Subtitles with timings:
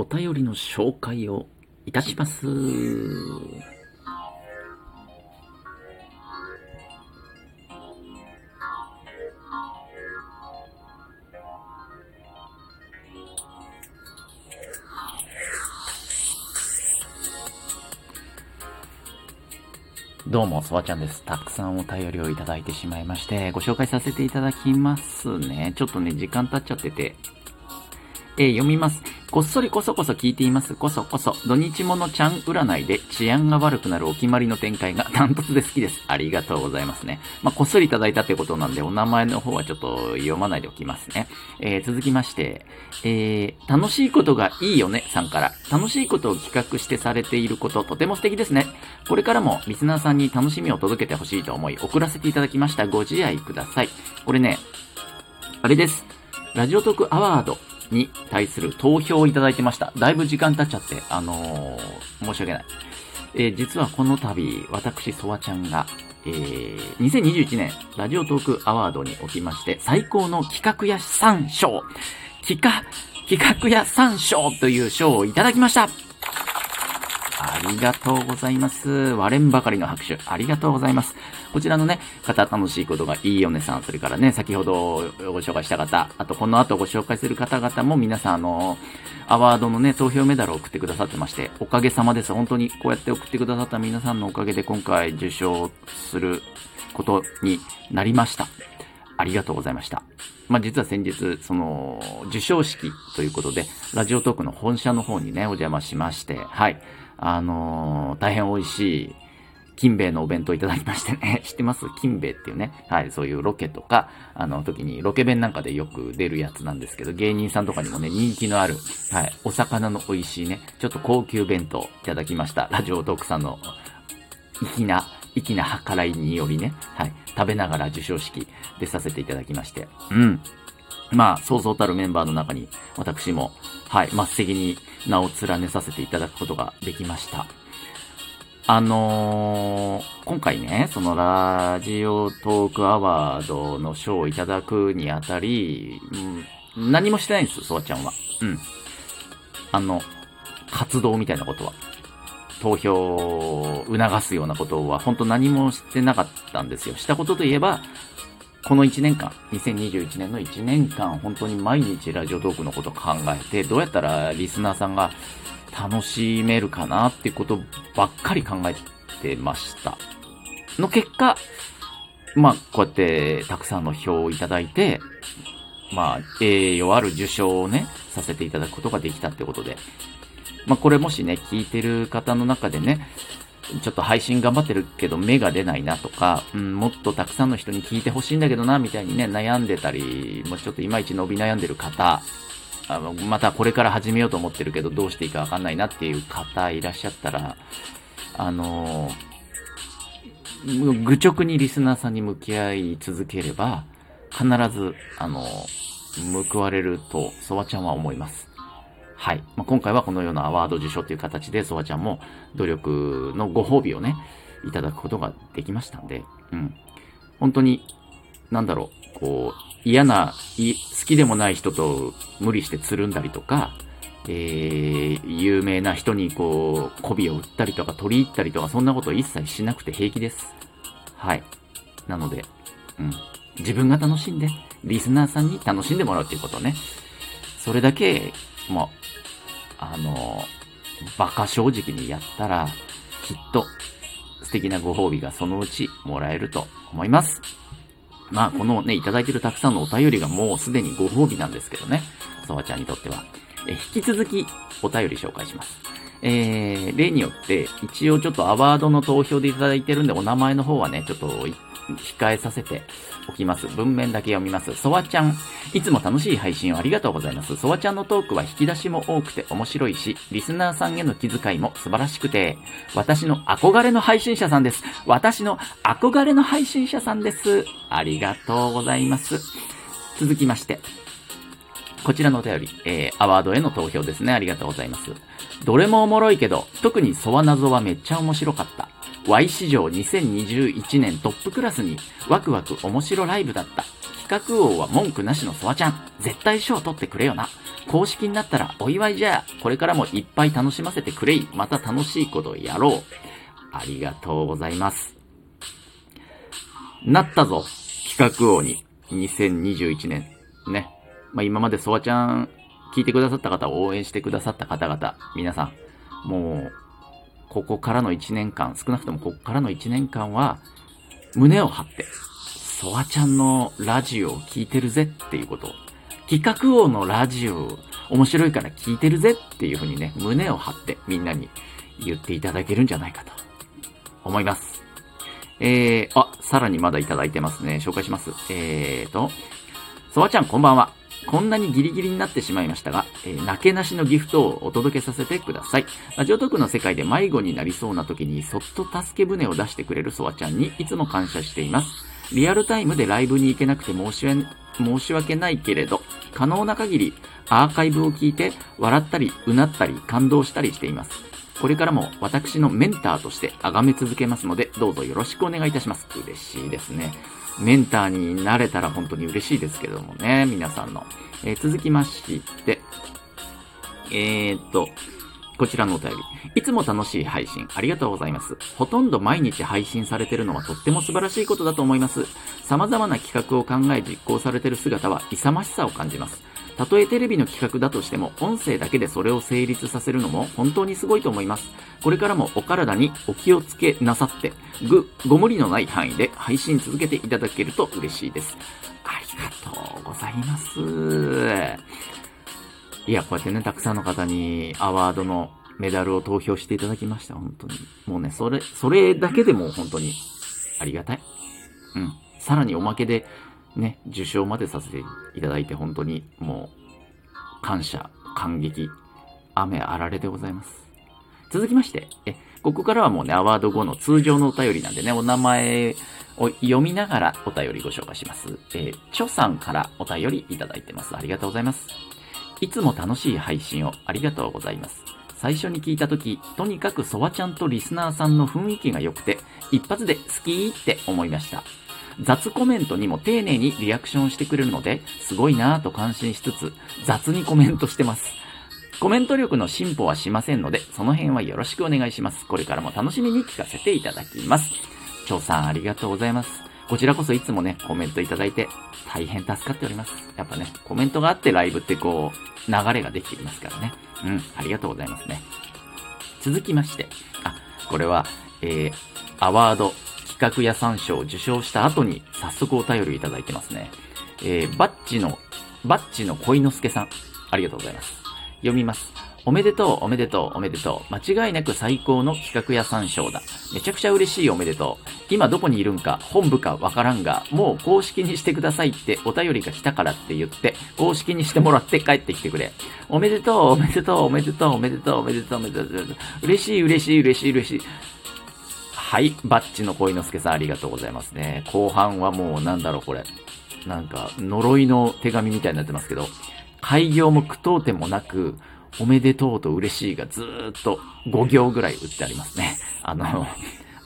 [0.00, 1.46] お便りの紹介を
[1.84, 2.46] いたします。
[20.26, 21.22] どうも、そばちゃんです。
[21.24, 25.74] たくさんお便りをいただいてしまいまして、ご紹介させていただきますね。
[25.76, 27.16] ちょっとね、時間経っちゃってて、
[28.40, 29.02] えー読みます。
[29.30, 30.74] こっそりこそこそ聞いています。
[30.74, 31.36] こそこそ。
[31.46, 36.02] 土日ものちゃん占いで治安が悪くなるお決まりの展開がダントツで好きです。
[36.06, 37.20] ありがとうございますね。
[37.42, 41.28] まあ、こっそりいただいたってことなんで、お名前の方はちょっと読まないでおきますね。
[41.60, 42.64] えー続きまして、
[43.04, 45.52] えー楽しいことがいいよね、さんから。
[45.70, 48.64] 楽しいことを企画してされていること、とても素敵ですね。
[49.06, 52.86] これからもリスナーさんに楽しみを届けてほしいと思い、送らせていただきました。
[52.86, 53.90] ご自愛ください。
[54.24, 54.58] これね、
[55.60, 56.06] あれです。
[56.54, 57.58] ラジオトークアワード
[57.90, 59.92] に対する投票をいただいてました。
[59.96, 62.64] だいぶ時間経っちゃって、あのー申し訳ない。
[63.34, 65.86] えー実はこの度、私、ソワちゃんが、
[66.26, 71.82] えー2021年ラジオトークアワードにおきまして、最高の企画屋3賞、
[72.46, 72.84] 企画、
[73.28, 75.88] 企画屋3賞という賞をいただきました。
[77.42, 78.90] ありがとうございます。
[78.90, 80.18] 割れんばかりの拍手。
[80.26, 81.14] ありがとうございます。
[81.54, 84.74] こちらのね、方楽しいことがいいよねさん、それからね、先ほど
[85.18, 88.76] ご紹介した方、あとこの後ご紹介する方々も皆さんあの、
[89.26, 92.34] アワードのね、投票メダルを送ってくださってまして、おかげさまです。
[92.34, 96.42] 本当にこうやって送ってくださった皆さんのおかげで今回受賞する
[96.92, 97.58] ことに
[97.90, 98.48] なりました。
[99.16, 100.02] ありがとうございました。
[100.48, 106.82] まあ、実は先日、その、受賞式ということで、ラジオトークの本社の方にね、お邪魔しまして、はい。
[107.22, 109.14] あのー大変美味しい、
[109.76, 111.40] 金兵衛のお弁当いただきましてね。
[111.46, 111.86] 知ってます？
[112.00, 112.72] 金兵衛っていうね。
[112.88, 113.10] はい。
[113.10, 118.76] そういうロケとか、あの時にロケ弁なんかでよく出るやつなんですけど、芸人さんとかにもね、人気のある、
[119.10, 119.32] はい。
[119.44, 122.68] お魚の美味しいね、ちょっと高級弁当いただきました。
[122.70, 123.58] ラジオトークさんの、
[124.74, 127.12] 粋な、粋な計らいによりね、はい。
[127.28, 128.46] 食べながら受賞式
[128.78, 129.88] 出させていただきまして。
[130.10, 130.40] うん。
[131.12, 133.50] まあ、そうそうたるメンバーの中に、私も、
[133.88, 134.76] はい、末席に
[135.06, 137.46] 名を連ねさせていただくことができました。
[138.66, 146.00] あのー今回ね、そのラジオトークアワードの賞をいただくにあたり、
[146.76, 148.12] うん、何もしてないんです、そわちゃんは。
[148.40, 148.58] うん。
[149.72, 150.00] あの、
[150.70, 151.72] 活動みたいなことは。
[152.62, 156.94] 投票を促すようなことは、本当何もしてなかったんですよ。
[156.94, 157.80] したことといえば、
[158.66, 165.10] この1年間、2021年の1年間、本当に毎日ラジオトークのこと考えて、どうやったらリスナーさんが
[165.72, 167.58] 楽しめるかなってこと
[167.96, 168.74] ばっかり考え
[169.22, 169.96] てました。
[170.78, 171.36] の結果、
[172.36, 175.00] まあ、こうやってたくさんの票をいただいて、
[175.92, 179.76] まあ、栄誉ある受賞をね、させていただくことができたってことで、
[180.66, 183.06] まあ、これもしね、聞いてる方の中でね、
[183.82, 192.20] ちょっと配信頑張ってるけど目が出ないなとか、うん、もっとたくさんの人に聞いてほしいんだけどな、みたいにね、悩んでたり、もうちょっといまいち伸び悩んでる方、
[192.88, 197.56] あの、またこれから始めようと思ってるけど、どうしていいかわかんないなっていう方いらっしゃったら、
[198.36, 199.30] あのー
[200.64, 203.84] 愚直にリスナーさんに向き合い続ければ、
[204.30, 205.42] 必ず、あの
[206.50, 208.49] 報われると、ソワちゃんは思います。
[209.20, 209.44] はい。
[209.54, 212.20] まあ、今回はこのようなアワード受賞という形で、ソワちゃんも
[212.56, 214.16] 努力のご褒美をね、
[214.64, 216.74] いただくことができましたんで、うん。
[217.38, 217.84] 本当に、
[218.50, 223.74] なんだろう、こう、嫌な、好きでもない人と無理してつるんだりとか、
[224.26, 230.46] えー、有名な人にこう、媚びを売ったりとか取り入ったりとか、そんなこと一切しなくて平気です。
[231.16, 231.42] はい。
[232.08, 232.42] なので、
[232.98, 233.12] うん。
[233.58, 234.48] 自分が楽しんで、
[234.82, 236.74] リスナーさんに楽しんでもらうっていうことね。
[237.58, 238.32] それだけ、
[238.70, 238.99] もう、
[239.80, 240.42] あの、
[241.16, 242.68] 馬鹿正直にやったら、
[243.24, 243.64] きっと
[244.42, 247.40] 素敵なご褒美がそのうちもらえると思います。
[248.30, 252.02] まあ、このね、いただいてるたくさんのお便りがもうすでにご褒美なんですけどね。
[252.46, 253.24] ソワちゃんにとっては。
[253.66, 254.46] え、引き続き
[254.82, 255.78] お便り紹介します。
[256.22, 261.54] えー、例によって、一応ちょっとアワードの投票でいただいてるんで、お名前の方はね、ちょっとい
[261.96, 262.82] 控えさせて
[263.28, 263.66] おきます。
[263.68, 264.74] 文面だけ読みます。
[264.74, 265.36] ソワちゃん、
[265.72, 267.56] いつも楽しい配信をありがとうございます。
[267.56, 272.58] ソワちゃんのトークは引き出しも多くて面白いし、リスナーさんへの気遣いも素晴らしくて、
[272.94, 274.82] 私の憧れの配信者さんです。
[275.06, 277.64] 私の憧れの配信者さんです。
[277.88, 279.40] ありがとうございます。
[280.18, 280.80] 続きまして、
[282.04, 284.32] こちらのお便り、えー、アワードへの投票ですね。
[284.32, 285.10] ありがとうございます。
[285.64, 288.88] どれもおもろいけど、特にソワ謎はめっちゃ面白かった。
[289.30, 291.96] Y 史上2021年トップクラスに
[292.28, 293.84] ワクワク面白ライブだった。
[294.28, 296.00] 企画王は文句なしのソワちゃん。
[296.18, 297.48] 絶対賞取ってくれよな。
[297.86, 299.44] 公式になったらお祝いじゃ。
[299.62, 301.48] これからもいっぱい楽しませてくれい。
[301.54, 303.02] また楽しいことやろう。
[303.72, 305.14] ありがとうございます。
[307.04, 307.64] なったぞ。
[308.08, 308.84] 企画王に。
[309.12, 310.26] 2021年。
[310.66, 310.90] ね。
[311.32, 312.48] まあ、今までソワちゃん
[312.96, 315.70] 聞いてくださった方、応援してくださった方々、皆さ
[316.26, 316.72] ん、もう、
[317.50, 320.58] ここからの1年間、少なくともここからの1年間は、
[321.34, 322.06] 胸を張って、
[322.80, 325.72] ソワちゃんのラジオを聞いてるぜっていうこと、
[326.28, 327.76] 企画王のラジオ
[328.08, 331.50] 面白いから聞いてるぜっていうふうにね、胸を張ってみんなに
[331.98, 333.32] 言っていただけるんじゃないかと
[334.22, 334.84] 思います。
[335.58, 337.80] えー、あ、さらにまだいただいてますね。
[337.82, 338.30] 紹介します。
[338.48, 339.28] えーと、
[340.12, 340.99] ソワちゃんこんばんは。
[341.30, 345.86] こんなにギリギリになってしまいましたが、えー、泣けなしのギフトをお届けさせてください。
[346.16, 351.88] ラジオトークの世界で迷子になりそうな時にそっと助け舟を出してくれるソワちゃんにいつも感謝しています。
[352.32, 354.26] リアルタイムでライブに行けなくて申し
[354.76, 356.02] 申し訳ないけれど、
[356.34, 357.12] 可能な限り
[357.48, 361.10] アーカイブを聞いて笑ったり、うなったり、感動したりしています。
[361.60, 366.06] これからも私のメンターとして崇め続けますので、どうぞよろしくお願いいたします。
[366.24, 367.12] 嬉しいですね。
[367.58, 371.04] メンターになれたら本当に嬉しいですけどもね、皆さんの。
[371.44, 372.22] えー、続きまし
[372.64, 372.80] て、
[374.10, 374.88] えー、っと、
[375.58, 376.16] こちらのお便り。
[376.54, 378.56] いつも楽しい配信ありがとうございます。
[378.76, 382.24] ほとんど毎日配信されてるのはとっても素晴らしいことだと思います。
[382.64, 386.42] 様々な企画を考え実行されてる姿は勇ましさを感じます。
[386.80, 391.68] たとえテレビの企画だとしても、音声だけでそれを成立させるのも本当にすごいと思います。
[392.02, 394.54] これからもお体にお気をつけなさって、
[394.88, 398.56] ぐ、ご無理のない範囲で配信続けていただけると嬉しいです。
[399.04, 400.80] ありがとうございます。
[403.06, 407.34] いや、こうやってね、たくさんの方にアワードのメダルを投票していただきました。
[407.34, 407.74] 本当に。
[408.06, 410.14] もうね、それ、それだけでも本当に
[410.78, 411.20] ありがたい。
[411.96, 412.12] うん。
[412.38, 413.26] さらにおまけで、
[413.76, 415.02] ね、受賞までさせて
[415.34, 418.88] いただいて本当にもう感謝、感激、
[419.54, 420.70] 雨あられでございます。
[421.50, 425.94] 続きまして、え、ここからはもうね、アワード後の通常のお便りなんでね、お名前
[426.36, 428.58] を読みながらお便りご紹介します。
[428.74, 431.16] えー、チョさんからお便りいただいてます。
[431.16, 431.86] ありがとうございます。
[432.60, 435.02] いつも楽しい配信をありがとうございます。
[435.36, 439.38] 最初に聞いたとき、とにかくソワちゃんとリスナーさんの雰囲気が良くて、
[439.72, 441.64] 一発で好きーって思いました。
[442.20, 446.72] 雑コメントにも丁寧にリアクションしてくれるので、すごいなぁと感心しつつ、
[447.04, 448.40] 雑にコメントしてます。
[449.00, 452.46] コメント力の進歩はしませんので、その辺はよろしくお願いします。
[452.46, 454.70] これからも楽しみに聞かせていただきます。
[455.26, 456.50] 蝶さんありがとうございます。
[456.88, 458.68] こちらこそいつもね、コメントいただいて、
[459.08, 460.12] 大変助かっております。
[460.36, 463.92] やっぱね、コメントがあってライブってこう、流れができていますからね。
[464.24, 465.40] うん、ありがとうございますね。
[466.42, 467.08] 続きまして、
[467.44, 467.54] あ、
[467.88, 468.26] これは、
[468.60, 468.92] えー、
[469.38, 469.94] アワード
[470.40, 473.90] 企画屋さん賞を受賞した後に早速お便りいただいてますね。
[474.42, 475.38] えー、バッチの、
[475.84, 477.08] バッチの恋之助さん。
[477.50, 478.14] ありがとうございます。
[478.60, 479.12] 読みます。
[479.44, 481.14] おめでとう、おめでとう、おめでとう。
[481.14, 483.42] 間違いなく最高の企画屋さん賞だ。
[483.74, 485.08] めちゃくちゃ嬉しいおめでとう。
[485.30, 492.72] 今どこにいるんか、本部かわからんが、もう公式にしてくださいってお便りが来たからって言って、公式にしてもらって帰ってきてくれ。
[493.08, 496.16] おめでとう、おめでとう、おめでとう、おめでとう、おめでとう、おめでとう。
[496.42, 497.82] 嬉しい、嬉しい、嬉しい、嬉しい。
[499.10, 499.34] はい。
[499.44, 501.64] バッチの恋之助さんありがとうございますね。
[501.72, 503.24] 後半はもうなんだろうこれ。
[503.84, 506.28] なんか、呪いの手紙みたいになってますけど、
[506.80, 508.54] 開業も苦闘点もなく、
[509.00, 512.78] おめでとうと嬉しいがずーっと5行ぐらい打ってありますね。
[513.02, 513.48] あの、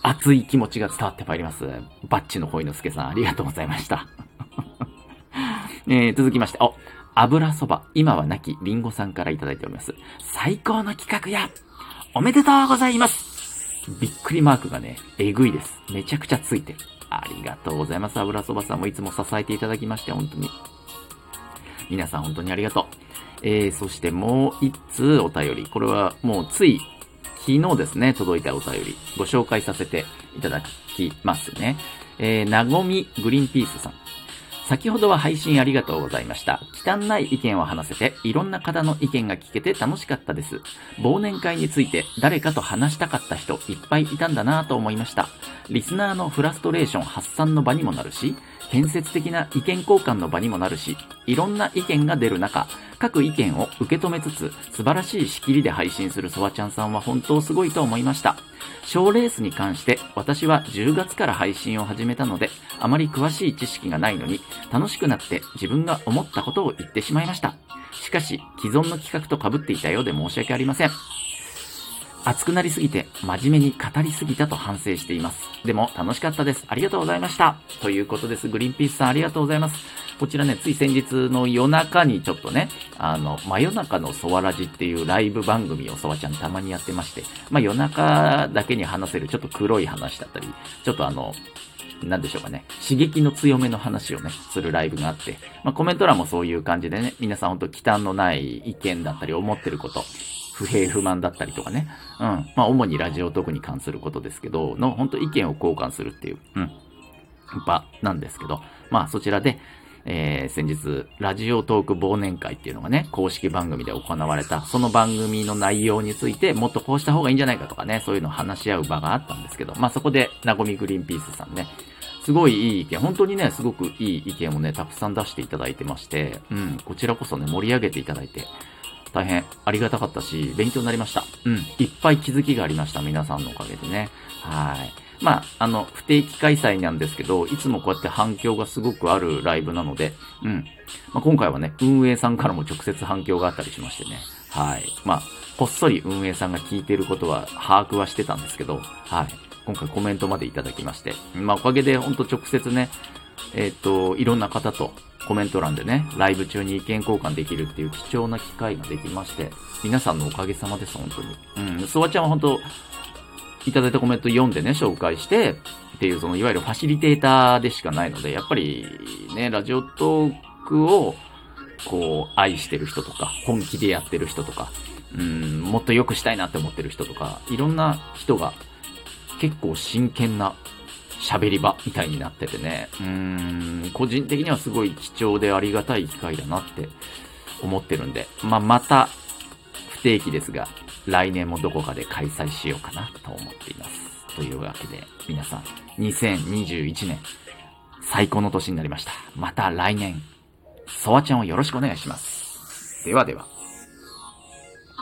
[0.03, 1.67] 熱い気持ちが伝わってまいります。
[2.09, 4.09] バッチの恋之助さんありがとうございました。
[5.87, 6.77] えー、続きまして、お、
[7.15, 9.95] 油そば、今は亡きリンゴさんからいただいております。
[10.33, 11.51] 最高の企画や
[12.15, 13.34] おめでとうございます
[14.01, 15.75] びっくりマークがね、えぐいです。
[15.93, 16.79] めちゃくちゃついてる。
[17.11, 18.19] ありがとうございます。
[18.19, 20.51] 油そばさんもいつも支えていただきまして、本当に。
[21.91, 22.85] 皆さん本当にありがとう。
[23.43, 25.67] えー、そしてもう一通お便り。
[25.67, 26.81] これはもうつい
[27.41, 28.97] 昨日ですね、届いたお便り。
[29.19, 30.05] ご紹介させて
[30.37, 30.63] いただ
[30.97, 31.77] きますね。
[32.19, 34.04] えー、なごみグリーンピースさん。
[34.67, 36.61] 先ほどは配信ありがとうございました。
[36.87, 40.63] 汚い意見を話せて、いろんな方の意見が聞けて楽しかったです。
[40.99, 45.29] 忘年会について誰かと話したかった人いっぱいいたんだなぁと思いました。
[45.69, 48.37] リスナーのフラストレーション発散の場にもなるし、
[48.71, 52.67] 建設的な意見交換の場にもなるし、いろんな意見が出る中、
[52.99, 58.37] 各意見を受け止めつつ、素晴らしい仕切りで配信するソワちゃんさんは本当すごいと思いました。
[58.85, 64.41] 賞レースに関して私は10月から配信を始めたので、あまり詳しい知識がないのに、
[64.73, 67.57] 楽しくなって自分が思ったことを言ってしまいました。
[67.93, 70.91] しかし、既存の企画と被っていたようで申し訳ありません。
[72.27, 75.43] 熱くなりすぎて真面目に語りすぎたと反省しています。
[75.65, 76.65] でも楽しかったです。
[76.69, 77.57] ありがとうございました。
[77.83, 78.49] ということです。
[78.49, 80.04] グリーンピースさんありがとうございます。
[80.19, 82.69] こちらね、つい先日の夜中にちょっとね、
[82.99, 90.49] あの、真夜中のソワラジっていうライブ番組をソワちゃんたまにやってまして、まあ夜中だけに話せるちょっと黒い話だったり、
[90.85, 91.35] ちょっとあの、
[92.03, 100.05] なんでしょうかね、刺激の強めの話をね、するライブがあって、まあコメント欄もそういう感じでね、皆さんほんと忌憚のない意見だったり思ってること、
[100.55, 101.89] 不平不満だったりとかね、
[102.21, 106.71] うん、まあ主にラジオトークに関することですけど、の、ほんと意見を交換するっていう、うん、
[107.67, 109.59] 場なんですけど、まあそちらで、
[110.07, 121.67] えー、先日、ラジオトーク忘年会っていうのがね、公式番組で行われた、その番組の内容について、もっとこうした方がいいんじゃないかとかね、そういうのを話し合う場があったんですけど、まあそこで、なごみグリーンピースさんね、
[122.25, 128.45] すごいいい意見、本当にね、すごくいい意見をね、たくさん出していただいてまして、うん、こちらこそね、盛り上げていただいて、
[129.13, 131.25] 大変ありがたかったし、勉強になりました。
[131.45, 134.11] うん、いっぱい気づきがありました、皆さんのおかげでね。
[134.43, 135.04] はい。
[135.21, 140.65] まあ、あの、不定期開催なんですけど、いつもこうやって反響がすごくあるライブなので、うん。
[141.13, 144.19] まあ、今回はね、運営さんからも直接反響があったりしましてね。
[144.51, 144.85] はい。
[145.05, 145.23] まあ、
[145.57, 149.27] こっそり運営さんが聞いてることは把握はしてたんですけど、はい。
[149.65, 152.91] 今回コメントまでいただきまして、まあ、おかげでほんと直接ね、
[153.55, 154.93] えっ、ー、と、いろんな方と
[155.27, 159.51] コメント欄でね、ライブ中に意見交換できるっていう貴重な機会ができまして、
[159.83, 161.09] 皆さんのおかげさまです、本
[161.55, 161.71] 当に。
[161.81, 162.61] うん、ソワちゃんは本当
[163.67, 165.51] いただいたコメント読んでね、紹介して、
[165.97, 168.87] っていう、その、いわゆるファシリテーターでしかないので、やっぱり、
[169.35, 170.35] ね、ラジオトー
[170.67, 171.15] クを、
[171.85, 174.71] こう、愛してる人とか、本気でやってる人とか、
[175.17, 178.53] うん、もっと良くしたいなって思ってる人とか、いろんな人が、
[179.41, 180.55] 結構真剣な
[181.21, 186.89] 喋り場みたいになっててね、うーん、個人的にはすごい貴重でありがたい機会だなって
[187.63, 189.09] 思ってるんで、まあ、また、
[190.05, 190.69] 定期ですが、
[191.07, 194.37] 来年もどこかで開催しようかなと思っています。
[194.37, 195.63] というわけで、皆さん、
[195.99, 197.19] 2021年、
[198.03, 199.13] 最高の年になりました。
[199.35, 200.21] また来年、
[200.87, 203.07] ソワちゃんをよろしくお願いします。
[203.07, 203.54] ではでは。